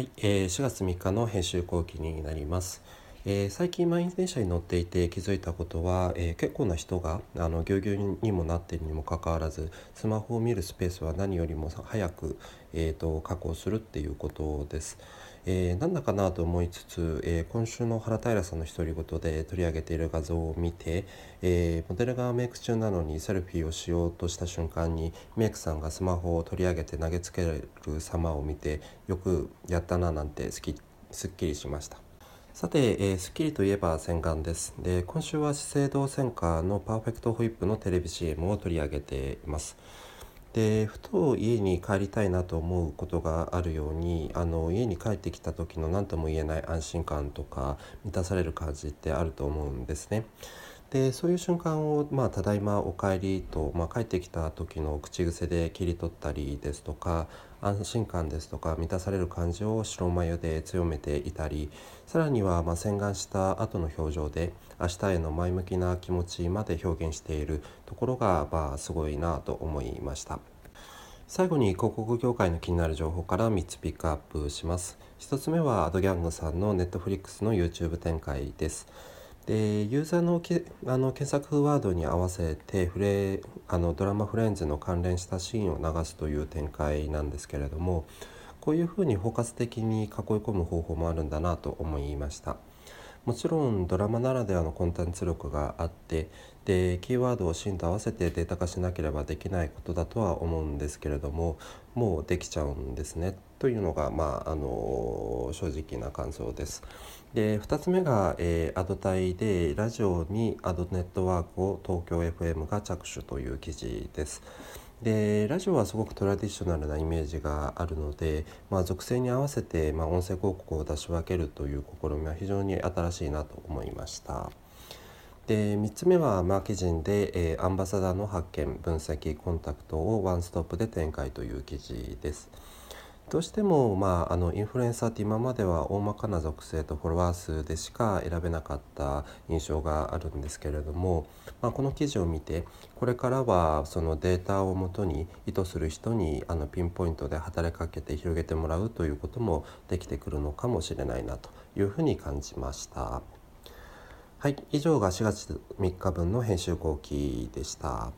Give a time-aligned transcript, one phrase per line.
[0.00, 2.82] はい、えー、4月3日の編集後期になります。
[3.26, 12.38] えー、最近満員電車に乗っていて気づいたことは、えー、結構な人があのぎゅうぎゅうにもなっているにもかかわらずスマホを見るスペースは何よりも早く、
[12.72, 14.98] えーと、確保するっていうことです。
[15.46, 21.06] えー、なんだかなと思いつつ、えー、今週の原平さんの独り言で取り上げている画像を見て、
[21.40, 27.68] えー、モデルがメイク中なのにセルフィーをしようとした瞬間にメイクさんがスマホを取り上げて投げつける
[28.00, 30.74] 様を見てよくやったななんてすき
[31.10, 32.09] すっきりしました。
[32.52, 34.74] さて、えー、スッキリといえば洗顔です。
[34.78, 39.76] で、今週は資生堂専科のパーフェクトホイップのテレビ CM を取り上げています。
[40.52, 50.24] でふと家に帰りたいなと思うことがあるようにあの家に帰ってきた時の何とも言えない安心感とか満たされる感じってあると思うんですね。
[50.90, 57.28] でそういう瞬間を、まあ、ただいまお帰りと、まあ、帰ってきた時の口癖で切り取ったりですとか
[57.62, 61.70] 安心感ですとか満たされる感じを白眉で強めていたり
[62.06, 70.40] さらには、まあ、洗顔した後の表情で明日への前向きな気持ちまで表現しているところが、まあ、すごいなと思いました。
[71.28, 74.98] 最後に広告業界の気になる情報から3つピックアップします。
[75.20, 78.88] 1つ目はアドギャングさんの Netflix の YouTube 展開です。
[79.46, 88.04] でユーザーのけあの検索ワードに合わせてフレあのドラマ「フレンズ」の関連したシーンを流すという展開なんですけれども
[88.60, 92.56] こういうふうに包括的に囲い込む方法もあるんだなと思いました。
[93.24, 96.28] もちろんドラマならではのコンテンツ力があって
[96.64, 101.58] でキーワードをシーンと合わせてデータ化しなければできないことだとは思うんですけれども
[101.94, 106.82] もうできちゃうんですねというのが、まあ、あの正直な感想です。
[107.34, 114.42] で2つ目が、えー、アドタイでラジオにアドネットワークを東京 FM が着手という記事です。
[115.02, 124.50] でラジオはすごくトラディショナルなイメージがあるので、まあ、属性に合わせて、まあ、音声広告を出し分けるという試みは非常に新しいなと思いました。
[125.46, 132.50] で3つ目はマーケジンで、えー、アンバサダーの発見分析コンタクトをワンストップで展開という記事です。
[133.30, 141.28] どうしても、まあ、あのインフルエンサーって今までは大まかな属性とフォロワー数でしか選べなかった印象があるんですけれども、
[141.62, 142.64] まあ、この記事を見て
[142.96, 153.22] これからはそのデータをもとに意図する人にあのピンポイントで働きかけて広げてもらうということもできてくるのかもしれないなというふうに感じました。
[154.38, 158.10] はい、以上が4月3日分の編集後期でした。